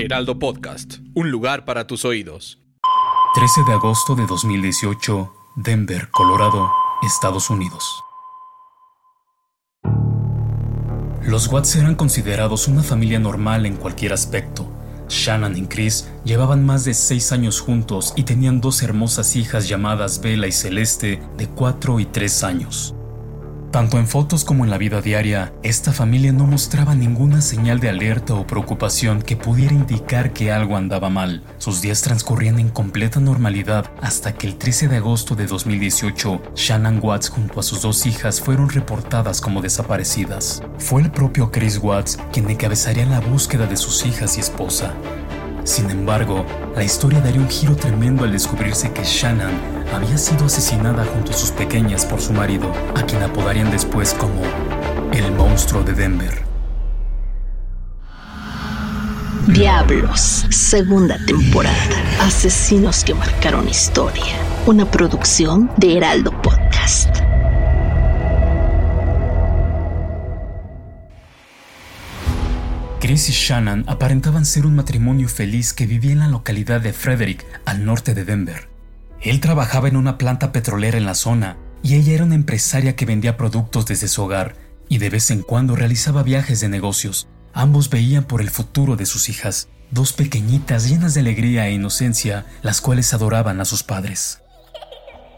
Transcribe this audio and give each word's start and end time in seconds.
Heraldo 0.00 0.38
Podcast, 0.38 0.94
un 1.14 1.30
lugar 1.30 1.66
para 1.66 1.86
tus 1.86 2.06
oídos. 2.06 2.58
13 3.34 3.64
de 3.66 3.72
agosto 3.74 4.14
de 4.14 4.24
2018, 4.26 5.34
Denver, 5.56 6.08
Colorado, 6.10 6.72
Estados 7.02 7.50
Unidos. 7.50 8.02
Los 11.22 11.48
Watts 11.48 11.76
eran 11.76 11.96
considerados 11.96 12.66
una 12.66 12.82
familia 12.82 13.18
normal 13.18 13.66
en 13.66 13.76
cualquier 13.76 14.14
aspecto. 14.14 14.66
Shannon 15.10 15.54
y 15.56 15.66
Chris 15.66 16.08
llevaban 16.24 16.64
más 16.64 16.86
de 16.86 16.94
seis 16.94 17.30
años 17.30 17.60
juntos 17.60 18.14
y 18.16 18.22
tenían 18.22 18.62
dos 18.62 18.82
hermosas 18.82 19.36
hijas 19.36 19.68
llamadas 19.68 20.22
Bella 20.22 20.46
y 20.46 20.52
Celeste 20.52 21.20
de 21.36 21.46
4 21.46 22.00
y 22.00 22.06
3 22.06 22.44
años. 22.44 22.94
Tanto 23.70 23.98
en 23.98 24.08
fotos 24.08 24.44
como 24.44 24.64
en 24.64 24.70
la 24.70 24.78
vida 24.78 25.00
diaria, 25.00 25.52
esta 25.62 25.92
familia 25.92 26.32
no 26.32 26.44
mostraba 26.44 26.96
ninguna 26.96 27.40
señal 27.40 27.78
de 27.78 27.88
alerta 27.88 28.34
o 28.34 28.44
preocupación 28.44 29.22
que 29.22 29.36
pudiera 29.36 29.72
indicar 29.72 30.32
que 30.32 30.50
algo 30.50 30.76
andaba 30.76 31.08
mal. 31.08 31.44
Sus 31.58 31.80
días 31.80 32.02
transcurrían 32.02 32.58
en 32.58 32.70
completa 32.70 33.20
normalidad 33.20 33.88
hasta 34.02 34.34
que 34.34 34.48
el 34.48 34.56
13 34.56 34.88
de 34.88 34.96
agosto 34.96 35.36
de 35.36 35.46
2018, 35.46 36.42
Shannon 36.56 36.98
Watts 37.00 37.28
junto 37.28 37.60
a 37.60 37.62
sus 37.62 37.82
dos 37.82 38.06
hijas 38.06 38.40
fueron 38.40 38.70
reportadas 38.70 39.40
como 39.40 39.62
desaparecidas. 39.62 40.64
Fue 40.78 41.02
el 41.02 41.12
propio 41.12 41.52
Chris 41.52 41.78
Watts 41.78 42.18
quien 42.32 42.50
encabezaría 42.50 43.06
la 43.06 43.20
búsqueda 43.20 43.66
de 43.66 43.76
sus 43.76 44.04
hijas 44.04 44.36
y 44.36 44.40
esposa. 44.40 44.94
Sin 45.70 45.88
embargo, 45.88 46.44
la 46.74 46.82
historia 46.82 47.20
daría 47.20 47.40
un 47.40 47.48
giro 47.48 47.76
tremendo 47.76 48.24
al 48.24 48.32
descubrirse 48.32 48.92
que 48.92 49.04
Shannon 49.04 49.52
había 49.94 50.18
sido 50.18 50.46
asesinada 50.46 51.04
junto 51.04 51.30
a 51.30 51.34
sus 51.34 51.52
pequeñas 51.52 52.04
por 52.04 52.20
su 52.20 52.32
marido, 52.32 52.72
a 52.96 53.04
quien 53.04 53.22
apodarían 53.22 53.70
después 53.70 54.12
como 54.14 54.42
el 55.12 55.30
monstruo 55.30 55.84
de 55.84 55.92
Denver. 55.92 56.42
Diablos, 59.46 60.44
segunda 60.50 61.16
temporada. 61.24 61.76
Asesinos 62.20 63.04
que 63.04 63.14
marcaron 63.14 63.68
historia. 63.68 64.24
Una 64.66 64.90
producción 64.90 65.70
de 65.76 65.98
Heraldo 65.98 66.32
Podcast. 66.42 66.59
Chris 73.10 73.28
y 73.28 73.32
Shannon 73.32 73.84
aparentaban 73.88 74.46
ser 74.46 74.66
un 74.66 74.76
matrimonio 74.76 75.28
feliz 75.28 75.72
que 75.72 75.84
vivía 75.84 76.12
en 76.12 76.20
la 76.20 76.28
localidad 76.28 76.80
de 76.80 76.92
Frederick, 76.92 77.44
al 77.64 77.84
norte 77.84 78.14
de 78.14 78.24
Denver. 78.24 78.68
Él 79.20 79.40
trabajaba 79.40 79.88
en 79.88 79.96
una 79.96 80.16
planta 80.16 80.52
petrolera 80.52 80.96
en 80.96 81.06
la 81.06 81.16
zona 81.16 81.56
y 81.82 81.96
ella 81.96 82.12
era 82.12 82.22
una 82.24 82.36
empresaria 82.36 82.94
que 82.94 83.06
vendía 83.06 83.36
productos 83.36 83.86
desde 83.86 84.06
su 84.06 84.22
hogar 84.22 84.54
y 84.88 84.98
de 84.98 85.10
vez 85.10 85.32
en 85.32 85.42
cuando 85.42 85.74
realizaba 85.74 86.22
viajes 86.22 86.60
de 86.60 86.68
negocios. 86.68 87.26
Ambos 87.52 87.90
veían 87.90 88.22
por 88.22 88.42
el 88.42 88.48
futuro 88.48 88.94
de 88.94 89.06
sus 89.06 89.28
hijas, 89.28 89.68
dos 89.90 90.12
pequeñitas 90.12 90.88
llenas 90.88 91.12
de 91.14 91.22
alegría 91.22 91.66
e 91.66 91.72
inocencia, 91.72 92.46
las 92.62 92.80
cuales 92.80 93.12
adoraban 93.12 93.60
a 93.60 93.64
sus 93.64 93.82
padres. 93.82 94.40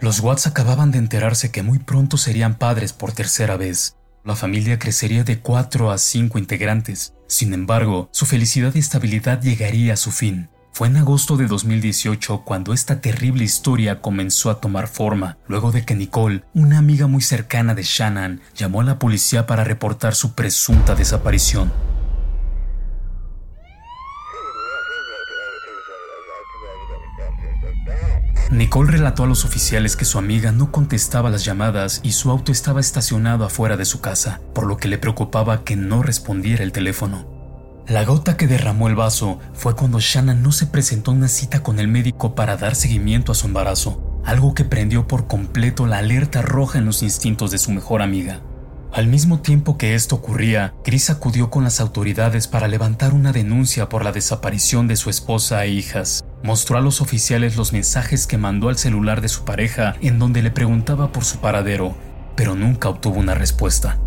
Los 0.02 0.20
Watts 0.20 0.46
acababan 0.46 0.90
de 0.90 0.98
enterarse 0.98 1.50
que 1.50 1.62
muy 1.62 1.78
pronto 1.78 2.18
serían 2.18 2.58
padres 2.58 2.92
por 2.92 3.12
tercera 3.12 3.56
vez. 3.56 3.96
La 4.24 4.36
familia 4.36 4.78
crecería 4.78 5.24
de 5.24 5.40
cuatro 5.40 5.90
a 5.90 5.96
cinco 5.96 6.38
integrantes. 6.38 7.14
Sin 7.32 7.54
embargo, 7.54 8.10
su 8.12 8.26
felicidad 8.26 8.74
y 8.74 8.80
estabilidad 8.80 9.40
llegaría 9.40 9.94
a 9.94 9.96
su 9.96 10.10
fin. 10.10 10.50
Fue 10.70 10.88
en 10.88 10.98
agosto 10.98 11.38
de 11.38 11.46
2018 11.46 12.42
cuando 12.44 12.74
esta 12.74 13.00
terrible 13.00 13.42
historia 13.42 14.02
comenzó 14.02 14.50
a 14.50 14.60
tomar 14.60 14.86
forma, 14.86 15.38
luego 15.48 15.72
de 15.72 15.86
que 15.86 15.94
Nicole, 15.94 16.44
una 16.52 16.76
amiga 16.76 17.06
muy 17.06 17.22
cercana 17.22 17.74
de 17.74 17.84
Shannon, 17.84 18.42
llamó 18.54 18.82
a 18.82 18.84
la 18.84 18.98
policía 18.98 19.46
para 19.46 19.64
reportar 19.64 20.14
su 20.14 20.34
presunta 20.34 20.94
desaparición. 20.94 21.72
Nicole 28.52 28.90
relató 28.90 29.24
a 29.24 29.26
los 29.26 29.46
oficiales 29.46 29.96
que 29.96 30.04
su 30.04 30.18
amiga 30.18 30.52
no 30.52 30.70
contestaba 30.70 31.30
las 31.30 31.42
llamadas 31.42 32.00
y 32.02 32.12
su 32.12 32.30
auto 32.30 32.52
estaba 32.52 32.80
estacionado 32.80 33.46
afuera 33.46 33.78
de 33.78 33.86
su 33.86 34.02
casa, 34.02 34.42
por 34.52 34.66
lo 34.66 34.76
que 34.76 34.88
le 34.88 34.98
preocupaba 34.98 35.64
que 35.64 35.74
no 35.74 36.02
respondiera 36.02 36.62
el 36.62 36.70
teléfono. 36.70 37.26
La 37.88 38.04
gota 38.04 38.36
que 38.36 38.46
derramó 38.46 38.88
el 38.88 38.94
vaso 38.94 39.38
fue 39.54 39.74
cuando 39.74 40.00
Shannon 40.00 40.42
no 40.42 40.52
se 40.52 40.66
presentó 40.66 41.12
a 41.12 41.14
una 41.14 41.28
cita 41.28 41.62
con 41.62 41.78
el 41.78 41.88
médico 41.88 42.34
para 42.34 42.58
dar 42.58 42.74
seguimiento 42.74 43.32
a 43.32 43.34
su 43.34 43.46
embarazo, 43.46 44.20
algo 44.22 44.52
que 44.52 44.66
prendió 44.66 45.08
por 45.08 45.26
completo 45.26 45.86
la 45.86 45.96
alerta 45.98 46.42
roja 46.42 46.78
en 46.78 46.84
los 46.84 47.02
instintos 47.02 47.52
de 47.52 47.58
su 47.58 47.70
mejor 47.70 48.02
amiga. 48.02 48.42
Al 48.92 49.06
mismo 49.06 49.40
tiempo 49.40 49.78
que 49.78 49.94
esto 49.94 50.16
ocurría, 50.16 50.74
Chris 50.84 51.08
acudió 51.08 51.48
con 51.48 51.64
las 51.64 51.80
autoridades 51.80 52.48
para 52.48 52.68
levantar 52.68 53.14
una 53.14 53.32
denuncia 53.32 53.88
por 53.88 54.04
la 54.04 54.12
desaparición 54.12 54.88
de 54.88 54.96
su 54.96 55.08
esposa 55.08 55.64
e 55.64 55.70
hijas. 55.70 56.22
Mostró 56.42 56.76
a 56.76 56.80
los 56.80 57.00
oficiales 57.00 57.56
los 57.56 57.72
mensajes 57.72 58.26
que 58.26 58.36
mandó 58.36 58.68
al 58.68 58.76
celular 58.76 59.20
de 59.20 59.28
su 59.28 59.44
pareja 59.44 59.94
en 60.00 60.18
donde 60.18 60.42
le 60.42 60.50
preguntaba 60.50 61.12
por 61.12 61.24
su 61.24 61.38
paradero, 61.38 61.94
pero 62.36 62.54
nunca 62.54 62.88
obtuvo 62.88 63.20
una 63.20 63.34
respuesta. 63.34 63.98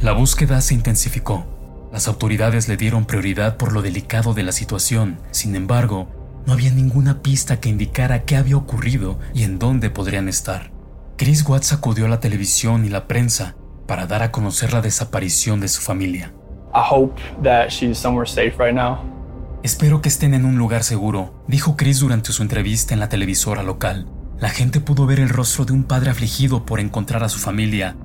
La 0.00 0.12
búsqueda 0.12 0.60
se 0.60 0.74
intensificó. 0.74 1.46
Las 1.92 2.08
autoridades 2.08 2.68
le 2.68 2.76
dieron 2.76 3.04
prioridad 3.04 3.56
por 3.56 3.72
lo 3.72 3.82
delicado 3.82 4.34
de 4.34 4.42
la 4.42 4.52
situación, 4.52 5.18
sin 5.30 5.54
embargo, 5.56 6.08
no 6.46 6.52
había 6.52 6.70
ninguna 6.70 7.22
pista 7.22 7.60
que 7.60 7.68
indicara 7.68 8.24
qué 8.24 8.36
había 8.36 8.56
ocurrido 8.56 9.18
y 9.32 9.44
en 9.44 9.58
dónde 9.58 9.90
podrían 9.90 10.28
estar. 10.28 10.70
Chris 11.16 11.46
Watts 11.46 11.72
acudió 11.72 12.06
a 12.06 12.08
la 12.08 12.20
televisión 12.20 12.84
y 12.84 12.88
la 12.88 13.06
prensa 13.06 13.54
para 13.86 14.06
dar 14.06 14.22
a 14.22 14.32
conocer 14.32 14.72
la 14.72 14.80
desaparición 14.80 15.60
de 15.60 15.68
su 15.68 15.80
familia. 15.80 16.32
Espero 19.64 20.00
que 20.00 20.08
estén 20.08 20.34
en 20.34 20.44
un 20.44 20.56
lugar 20.56 20.84
seguro, 20.84 21.44
dijo 21.48 21.76
Chris 21.76 21.98
durante 21.98 22.30
su 22.30 22.42
entrevista 22.42 22.94
en 22.94 23.00
la 23.00 23.08
televisora 23.08 23.64
local. 23.64 24.06
La 24.38 24.50
gente 24.50 24.78
pudo 24.78 25.06
ver 25.06 25.18
el 25.18 25.28
rostro 25.28 25.64
de 25.64 25.72
un 25.72 25.82
padre 25.82 26.10
afligido 26.10 26.64
por 26.64 26.78
encontrar 26.78 27.24
a 27.24 27.28
su 27.28 27.40
familia 27.40 27.96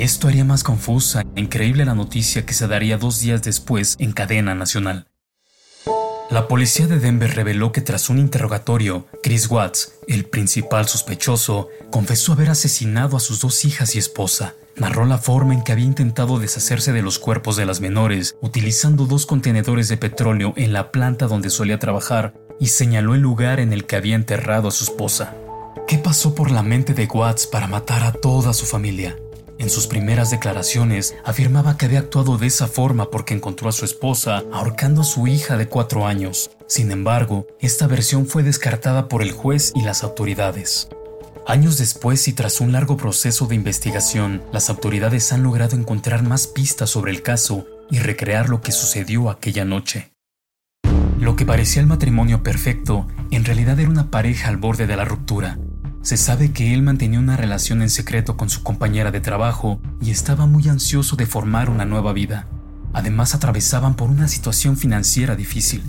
esto 0.00 0.28
haría 0.28 0.46
más 0.46 0.64
confusa 0.64 1.22
e 1.36 1.40
increíble 1.40 1.84
la 1.84 1.94
noticia 1.94 2.46
que 2.46 2.54
se 2.54 2.66
daría 2.66 2.96
dos 2.96 3.20
días 3.20 3.42
después 3.42 3.96
en 3.98 4.12
cadena 4.12 4.54
nacional. 4.54 5.08
La 6.30 6.48
policía 6.48 6.86
de 6.86 6.98
Denver 6.98 7.34
reveló 7.34 7.70
que 7.70 7.82
tras 7.82 8.08
un 8.08 8.18
interrogatorio, 8.18 9.08
Chris 9.22 9.50
Watts, 9.50 9.92
el 10.08 10.24
principal 10.24 10.88
sospechoso, 10.88 11.68
confesó 11.90 12.32
haber 12.32 12.48
asesinado 12.48 13.16
a 13.16 13.20
sus 13.20 13.40
dos 13.40 13.64
hijas 13.66 13.94
y 13.94 13.98
esposa. 13.98 14.54
Narró 14.76 15.04
la 15.04 15.18
forma 15.18 15.54
en 15.54 15.62
que 15.62 15.72
había 15.72 15.84
intentado 15.84 16.38
deshacerse 16.38 16.92
de 16.92 17.02
los 17.02 17.18
cuerpos 17.18 17.56
de 17.56 17.66
las 17.66 17.80
menores, 17.80 18.36
utilizando 18.40 19.06
dos 19.06 19.26
contenedores 19.26 19.88
de 19.88 19.96
petróleo 19.96 20.52
en 20.56 20.72
la 20.72 20.90
planta 20.92 21.26
donde 21.26 21.50
solía 21.50 21.78
trabajar, 21.78 22.34
y 22.58 22.68
señaló 22.68 23.14
el 23.14 23.20
lugar 23.20 23.60
en 23.60 23.72
el 23.72 23.86
que 23.86 23.96
había 23.96 24.14
enterrado 24.14 24.68
a 24.68 24.72
su 24.72 24.84
esposa. 24.84 25.34
¿Qué 25.86 25.98
pasó 25.98 26.34
por 26.34 26.50
la 26.50 26.62
mente 26.62 26.94
de 26.94 27.06
Watts 27.06 27.46
para 27.46 27.66
matar 27.66 28.04
a 28.04 28.12
toda 28.12 28.52
su 28.52 28.66
familia? 28.66 29.16
En 29.58 29.68
sus 29.68 29.86
primeras 29.86 30.30
declaraciones 30.30 31.14
afirmaba 31.22 31.76
que 31.76 31.84
había 31.84 31.98
actuado 31.98 32.38
de 32.38 32.46
esa 32.46 32.66
forma 32.66 33.10
porque 33.10 33.34
encontró 33.34 33.68
a 33.68 33.72
su 33.72 33.84
esposa 33.84 34.42
ahorcando 34.52 35.02
a 35.02 35.04
su 35.04 35.26
hija 35.26 35.58
de 35.58 35.68
cuatro 35.68 36.06
años. 36.06 36.50
Sin 36.66 36.90
embargo, 36.90 37.46
esta 37.60 37.86
versión 37.86 38.26
fue 38.26 38.42
descartada 38.42 39.08
por 39.08 39.20
el 39.20 39.32
juez 39.32 39.72
y 39.74 39.82
las 39.82 40.02
autoridades. 40.02 40.88
Años 41.46 41.78
después 41.78 42.28
y 42.28 42.32
tras 42.32 42.60
un 42.60 42.72
largo 42.72 42.96
proceso 42.96 43.46
de 43.46 43.54
investigación, 43.54 44.42
las 44.52 44.70
autoridades 44.70 45.32
han 45.32 45.42
logrado 45.42 45.76
encontrar 45.76 46.22
más 46.22 46.46
pistas 46.46 46.90
sobre 46.90 47.12
el 47.12 47.22
caso 47.22 47.66
y 47.90 47.98
recrear 47.98 48.48
lo 48.48 48.60
que 48.60 48.72
sucedió 48.72 49.30
aquella 49.30 49.64
noche. 49.64 50.12
Lo 51.18 51.36
que 51.36 51.44
parecía 51.44 51.82
el 51.82 51.88
matrimonio 51.88 52.42
perfecto, 52.42 53.06
en 53.30 53.44
realidad 53.44 53.78
era 53.78 53.90
una 53.90 54.10
pareja 54.10 54.48
al 54.48 54.56
borde 54.56 54.86
de 54.86 54.96
la 54.96 55.04
ruptura, 55.04 55.58
se 56.02 56.16
sabe 56.16 56.52
que 56.52 56.72
él 56.72 56.82
mantenía 56.82 57.18
una 57.18 57.36
relación 57.36 57.82
en 57.82 57.90
secreto 57.90 58.38
con 58.38 58.48
su 58.48 58.62
compañera 58.62 59.10
de 59.10 59.20
trabajo 59.20 59.82
y 60.00 60.10
estaba 60.10 60.46
muy 60.46 60.66
ansioso 60.66 61.14
de 61.14 61.26
formar 61.26 61.68
una 61.68 61.84
nueva 61.84 62.14
vida. 62.14 62.48
Además 62.94 63.34
atravesaban 63.34 63.94
por 63.96 64.08
una 64.08 64.26
situación 64.26 64.78
financiera 64.78 65.36
difícil. 65.36 65.82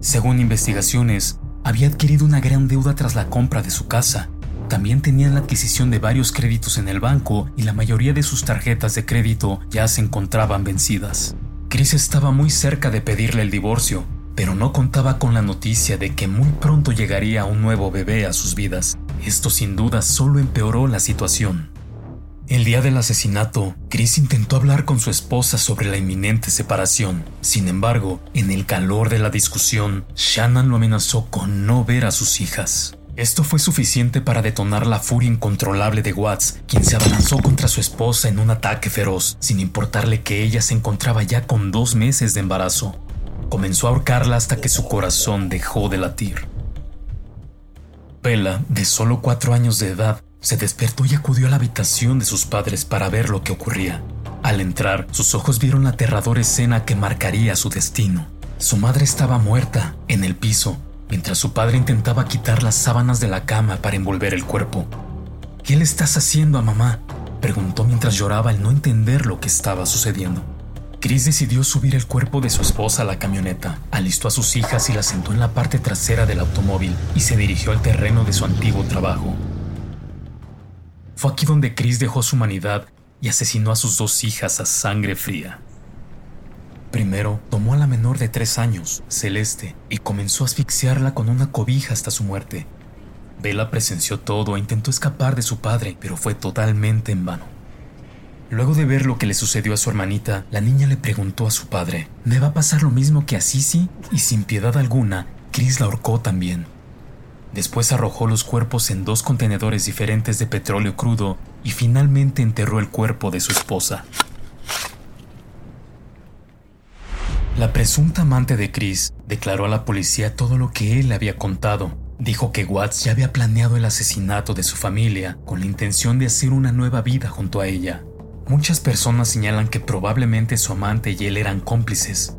Según 0.00 0.38
investigaciones, 0.38 1.40
había 1.64 1.88
adquirido 1.88 2.24
una 2.24 2.40
gran 2.40 2.68
deuda 2.68 2.94
tras 2.94 3.16
la 3.16 3.28
compra 3.28 3.60
de 3.62 3.70
su 3.70 3.88
casa. 3.88 4.28
También 4.68 5.02
tenían 5.02 5.34
la 5.34 5.40
adquisición 5.40 5.90
de 5.90 5.98
varios 5.98 6.32
créditos 6.32 6.78
en 6.78 6.88
el 6.88 7.00
banco 7.00 7.50
y 7.56 7.62
la 7.62 7.72
mayoría 7.72 8.12
de 8.12 8.22
sus 8.22 8.44
tarjetas 8.44 8.94
de 8.94 9.04
crédito 9.04 9.60
ya 9.70 9.88
se 9.88 10.00
encontraban 10.00 10.64
vencidas. 10.64 11.34
Chris 11.68 11.94
estaba 11.94 12.30
muy 12.30 12.50
cerca 12.50 12.90
de 12.90 13.00
pedirle 13.00 13.42
el 13.42 13.50
divorcio, 13.50 14.04
pero 14.34 14.54
no 14.54 14.72
contaba 14.72 15.18
con 15.18 15.34
la 15.34 15.42
noticia 15.42 15.98
de 15.98 16.14
que 16.14 16.28
muy 16.28 16.48
pronto 16.60 16.92
llegaría 16.92 17.44
un 17.44 17.60
nuevo 17.60 17.90
bebé 17.90 18.24
a 18.24 18.32
sus 18.32 18.54
vidas. 18.54 18.96
Esto 19.24 19.50
sin 19.50 19.74
duda 19.76 20.00
solo 20.00 20.38
empeoró 20.38 20.86
la 20.86 21.00
situación. 21.00 21.70
El 22.48 22.64
día 22.64 22.80
del 22.80 22.96
asesinato, 22.96 23.74
Chris 23.90 24.16
intentó 24.16 24.56
hablar 24.56 24.86
con 24.86 25.00
su 25.00 25.10
esposa 25.10 25.58
sobre 25.58 25.86
la 25.90 25.98
inminente 25.98 26.50
separación. 26.50 27.24
Sin 27.42 27.68
embargo, 27.68 28.20
en 28.32 28.50
el 28.50 28.64
calor 28.64 29.10
de 29.10 29.18
la 29.18 29.28
discusión, 29.28 30.06
Shannon 30.16 30.70
lo 30.70 30.76
amenazó 30.76 31.26
con 31.26 31.66
no 31.66 31.84
ver 31.84 32.06
a 32.06 32.10
sus 32.10 32.40
hijas. 32.40 32.97
Esto 33.18 33.42
fue 33.42 33.58
suficiente 33.58 34.20
para 34.20 34.42
detonar 34.42 34.86
la 34.86 35.00
furia 35.00 35.28
incontrolable 35.28 36.02
de 36.02 36.12
Watts, 36.12 36.60
quien 36.68 36.84
se 36.84 36.94
abalanzó 36.94 37.38
contra 37.38 37.66
su 37.66 37.80
esposa 37.80 38.28
en 38.28 38.38
un 38.38 38.48
ataque 38.48 38.90
feroz, 38.90 39.36
sin 39.40 39.58
importarle 39.58 40.22
que 40.22 40.44
ella 40.44 40.62
se 40.62 40.74
encontraba 40.74 41.24
ya 41.24 41.44
con 41.44 41.72
dos 41.72 41.96
meses 41.96 42.32
de 42.34 42.38
embarazo. 42.38 42.94
Comenzó 43.48 43.88
a 43.88 43.90
ahorcarla 43.90 44.36
hasta 44.36 44.60
que 44.60 44.68
su 44.68 44.86
corazón 44.86 45.48
dejó 45.48 45.88
de 45.88 45.98
latir. 45.98 46.46
Bella, 48.22 48.62
de 48.68 48.84
solo 48.84 49.20
cuatro 49.20 49.52
años 49.52 49.80
de 49.80 49.88
edad, 49.88 50.22
se 50.38 50.56
despertó 50.56 51.04
y 51.04 51.16
acudió 51.16 51.48
a 51.48 51.50
la 51.50 51.56
habitación 51.56 52.20
de 52.20 52.24
sus 52.24 52.46
padres 52.46 52.84
para 52.84 53.08
ver 53.08 53.30
lo 53.30 53.42
que 53.42 53.50
ocurría. 53.50 54.00
Al 54.44 54.60
entrar, 54.60 55.08
sus 55.10 55.34
ojos 55.34 55.58
vieron 55.58 55.82
la 55.82 55.90
aterradora 55.90 56.40
escena 56.40 56.84
que 56.84 56.94
marcaría 56.94 57.56
su 57.56 57.68
destino. 57.68 58.28
Su 58.58 58.76
madre 58.76 59.02
estaba 59.02 59.38
muerta, 59.38 59.96
en 60.06 60.22
el 60.22 60.36
piso, 60.36 60.78
mientras 61.10 61.38
su 61.38 61.52
padre 61.52 61.76
intentaba 61.76 62.26
quitar 62.26 62.62
las 62.62 62.74
sábanas 62.74 63.20
de 63.20 63.28
la 63.28 63.44
cama 63.44 63.76
para 63.76 63.96
envolver 63.96 64.34
el 64.34 64.44
cuerpo. 64.44 64.86
¿Qué 65.62 65.76
le 65.76 65.84
estás 65.84 66.16
haciendo 66.16 66.58
a 66.58 66.62
mamá? 66.62 67.00
preguntó 67.40 67.84
mientras 67.84 68.14
lloraba 68.14 68.50
al 68.50 68.62
no 68.62 68.70
entender 68.70 69.26
lo 69.26 69.40
que 69.40 69.48
estaba 69.48 69.86
sucediendo. 69.86 70.42
Chris 71.00 71.24
decidió 71.24 71.62
subir 71.62 71.94
el 71.94 72.06
cuerpo 72.06 72.40
de 72.40 72.50
su 72.50 72.62
esposa 72.62 73.02
a 73.02 73.04
la 73.04 73.20
camioneta, 73.20 73.78
alistó 73.92 74.26
a 74.26 74.32
sus 74.32 74.56
hijas 74.56 74.90
y 74.90 74.92
las 74.92 75.06
sentó 75.06 75.32
en 75.32 75.38
la 75.38 75.52
parte 75.52 75.78
trasera 75.78 76.26
del 76.26 76.40
automóvil 76.40 76.94
y 77.14 77.20
se 77.20 77.36
dirigió 77.36 77.70
al 77.70 77.80
terreno 77.82 78.24
de 78.24 78.32
su 78.32 78.44
antiguo 78.44 78.82
trabajo. 78.82 79.36
Fue 81.14 81.30
aquí 81.30 81.46
donde 81.46 81.74
Chris 81.74 82.00
dejó 82.00 82.22
su 82.22 82.34
humanidad 82.34 82.86
y 83.20 83.28
asesinó 83.28 83.70
a 83.70 83.76
sus 83.76 83.96
dos 83.96 84.24
hijas 84.24 84.60
a 84.60 84.66
sangre 84.66 85.14
fría. 85.14 85.60
Primero, 86.90 87.40
tomó 87.50 87.74
a 87.74 87.76
la 87.76 87.86
menor 87.86 88.18
de 88.18 88.28
tres 88.28 88.58
años, 88.58 89.02
Celeste, 89.08 89.76
y 89.90 89.98
comenzó 89.98 90.44
a 90.44 90.46
asfixiarla 90.46 91.12
con 91.14 91.28
una 91.28 91.52
cobija 91.52 91.92
hasta 91.92 92.10
su 92.10 92.24
muerte. 92.24 92.66
Bella 93.42 93.70
presenció 93.70 94.18
todo 94.18 94.56
e 94.56 94.58
intentó 94.58 94.90
escapar 94.90 95.36
de 95.36 95.42
su 95.42 95.58
padre, 95.58 95.96
pero 96.00 96.16
fue 96.16 96.34
totalmente 96.34 97.12
en 97.12 97.24
vano. 97.24 97.44
Luego 98.50 98.74
de 98.74 98.86
ver 98.86 99.04
lo 99.04 99.18
que 99.18 99.26
le 99.26 99.34
sucedió 99.34 99.74
a 99.74 99.76
su 99.76 99.90
hermanita, 99.90 100.46
la 100.50 100.62
niña 100.62 100.86
le 100.86 100.96
preguntó 100.96 101.46
a 101.46 101.50
su 101.50 101.66
padre, 101.66 102.08
¿me 102.24 102.38
va 102.38 102.48
a 102.48 102.54
pasar 102.54 102.82
lo 102.82 102.90
mismo 102.90 103.26
que 103.26 103.36
a 103.36 103.42
Sisi? 103.42 103.90
Y 104.10 104.20
sin 104.20 104.44
piedad 104.44 104.76
alguna, 104.78 105.26
Chris 105.52 105.80
la 105.80 105.86
ahorcó 105.86 106.20
también. 106.20 106.66
Después 107.52 107.92
arrojó 107.92 108.26
los 108.26 108.44
cuerpos 108.44 108.90
en 108.90 109.04
dos 109.04 109.22
contenedores 109.22 109.84
diferentes 109.84 110.38
de 110.38 110.46
petróleo 110.46 110.96
crudo 110.96 111.36
y 111.62 111.72
finalmente 111.72 112.40
enterró 112.40 112.78
el 112.78 112.88
cuerpo 112.88 113.30
de 113.30 113.40
su 113.40 113.52
esposa. 113.52 114.04
La 117.58 117.72
presunta 117.72 118.22
amante 118.22 118.56
de 118.56 118.70
Chris 118.70 119.12
declaró 119.26 119.64
a 119.64 119.68
la 119.68 119.84
policía 119.84 120.36
todo 120.36 120.56
lo 120.56 120.70
que 120.70 121.00
él 121.00 121.08
le 121.08 121.16
había 121.16 121.36
contado. 121.36 121.90
Dijo 122.20 122.52
que 122.52 122.64
Watts 122.64 123.02
ya 123.02 123.10
había 123.10 123.32
planeado 123.32 123.76
el 123.76 123.84
asesinato 123.84 124.54
de 124.54 124.62
su 124.62 124.76
familia 124.76 125.38
con 125.44 125.58
la 125.58 125.66
intención 125.66 126.20
de 126.20 126.26
hacer 126.26 126.52
una 126.52 126.70
nueva 126.70 127.02
vida 127.02 127.28
junto 127.28 127.60
a 127.60 127.66
ella. 127.66 128.04
Muchas 128.46 128.78
personas 128.78 129.26
señalan 129.26 129.66
que 129.66 129.80
probablemente 129.80 130.56
su 130.56 130.72
amante 130.72 131.16
y 131.18 131.26
él 131.26 131.36
eran 131.36 131.58
cómplices, 131.58 132.36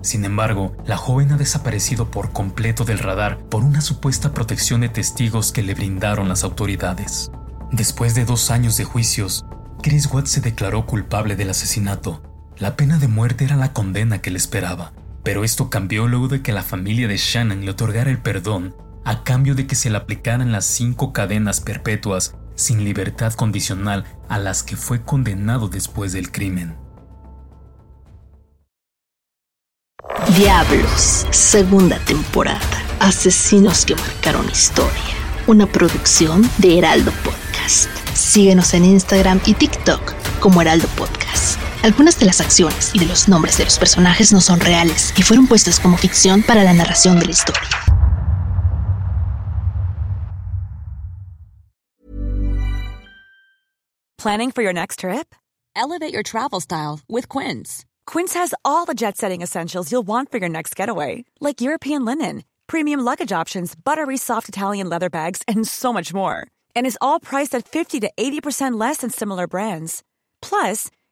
sin 0.00 0.24
embargo, 0.24 0.74
la 0.84 0.96
joven 0.96 1.30
ha 1.32 1.36
desaparecido 1.36 2.10
por 2.10 2.32
completo 2.32 2.84
del 2.84 2.98
radar 2.98 3.38
por 3.38 3.62
una 3.62 3.80
supuesta 3.82 4.32
protección 4.32 4.80
de 4.80 4.88
testigos 4.88 5.52
que 5.52 5.62
le 5.62 5.74
brindaron 5.74 6.28
las 6.28 6.44
autoridades. 6.44 7.30
Después 7.70 8.14
de 8.14 8.24
dos 8.24 8.50
años 8.50 8.76
de 8.78 8.84
juicios, 8.84 9.44
Chris 9.80 10.06
Watts 10.12 10.30
se 10.30 10.40
declaró 10.40 10.86
culpable 10.86 11.36
del 11.36 11.50
asesinato. 11.50 12.31
La 12.62 12.76
pena 12.76 13.00
de 13.00 13.08
muerte 13.08 13.44
era 13.44 13.56
la 13.56 13.72
condena 13.72 14.22
que 14.22 14.30
le 14.30 14.38
esperaba, 14.38 14.92
pero 15.24 15.42
esto 15.42 15.68
cambió 15.68 16.06
luego 16.06 16.28
de 16.28 16.42
que 16.42 16.52
la 16.52 16.62
familia 16.62 17.08
de 17.08 17.16
Shannon 17.16 17.64
le 17.64 17.72
otorgara 17.72 18.08
el 18.08 18.18
perdón 18.18 18.76
a 19.04 19.24
cambio 19.24 19.56
de 19.56 19.66
que 19.66 19.74
se 19.74 19.90
le 19.90 19.96
aplicaran 19.96 20.52
las 20.52 20.64
cinco 20.64 21.12
cadenas 21.12 21.60
perpetuas 21.60 22.36
sin 22.54 22.84
libertad 22.84 23.32
condicional 23.32 24.04
a 24.28 24.38
las 24.38 24.62
que 24.62 24.76
fue 24.76 25.02
condenado 25.02 25.66
después 25.66 26.12
del 26.12 26.30
crimen. 26.30 26.76
Diablos, 30.36 31.26
segunda 31.32 31.98
temporada. 32.04 32.60
Asesinos 33.00 33.84
que 33.84 33.96
marcaron 33.96 34.48
historia. 34.48 34.92
Una 35.48 35.66
producción 35.66 36.48
de 36.58 36.78
Heraldo 36.78 37.10
Podcast. 37.24 37.90
Síguenos 38.14 38.72
en 38.74 38.84
Instagram 38.84 39.40
y 39.46 39.54
TikTok 39.54 40.14
como 40.38 40.62
Heraldo 40.62 40.86
Podcast. 40.96 41.21
Algunas 41.82 42.16
de 42.16 42.26
las 42.26 42.40
acciones 42.40 42.94
y 42.94 43.00
de 43.00 43.06
los 43.06 43.28
nombres 43.28 43.58
de 43.58 43.64
los 43.64 43.76
personajes 43.76 44.32
no 44.32 44.40
son 44.40 44.60
reales 44.60 45.12
y 45.16 45.22
fueron 45.22 45.48
puestos 45.48 45.80
como 45.80 45.96
ficción 45.96 46.42
para 46.42 46.62
la 46.62 46.72
narración 46.72 47.18
de 47.18 47.26
la 47.26 47.32
historia. 47.32 47.60
Planning 54.16 54.52
for 54.52 54.62
your 54.62 54.72
next 54.72 55.00
trip? 55.00 55.34
Elevate 55.74 56.12
your 56.12 56.22
travel 56.22 56.60
style 56.60 57.00
with 57.08 57.28
Quince. 57.28 57.84
Quince 58.06 58.34
has 58.34 58.54
all 58.64 58.84
the 58.84 58.94
jet 58.94 59.16
setting 59.16 59.42
essentials 59.42 59.90
you'll 59.90 60.06
want 60.06 60.30
for 60.30 60.38
your 60.38 60.48
next 60.48 60.76
getaway, 60.76 61.24
like 61.40 61.60
European 61.60 62.04
linen, 62.04 62.44
premium 62.68 63.00
luggage 63.00 63.32
options, 63.32 63.74
buttery 63.74 64.16
soft 64.16 64.48
Italian 64.48 64.88
leather 64.88 65.10
bags, 65.10 65.42
and 65.48 65.66
so 65.66 65.92
much 65.92 66.14
more. 66.14 66.46
And 66.76 66.86
is 66.86 66.98
all 67.00 67.18
priced 67.18 67.56
at 67.56 67.66
50 67.66 67.98
to 68.00 68.10
80% 68.16 68.78
less 68.78 68.98
than 68.98 69.10
similar 69.10 69.48
brands. 69.48 70.04
Plus, 70.40 70.88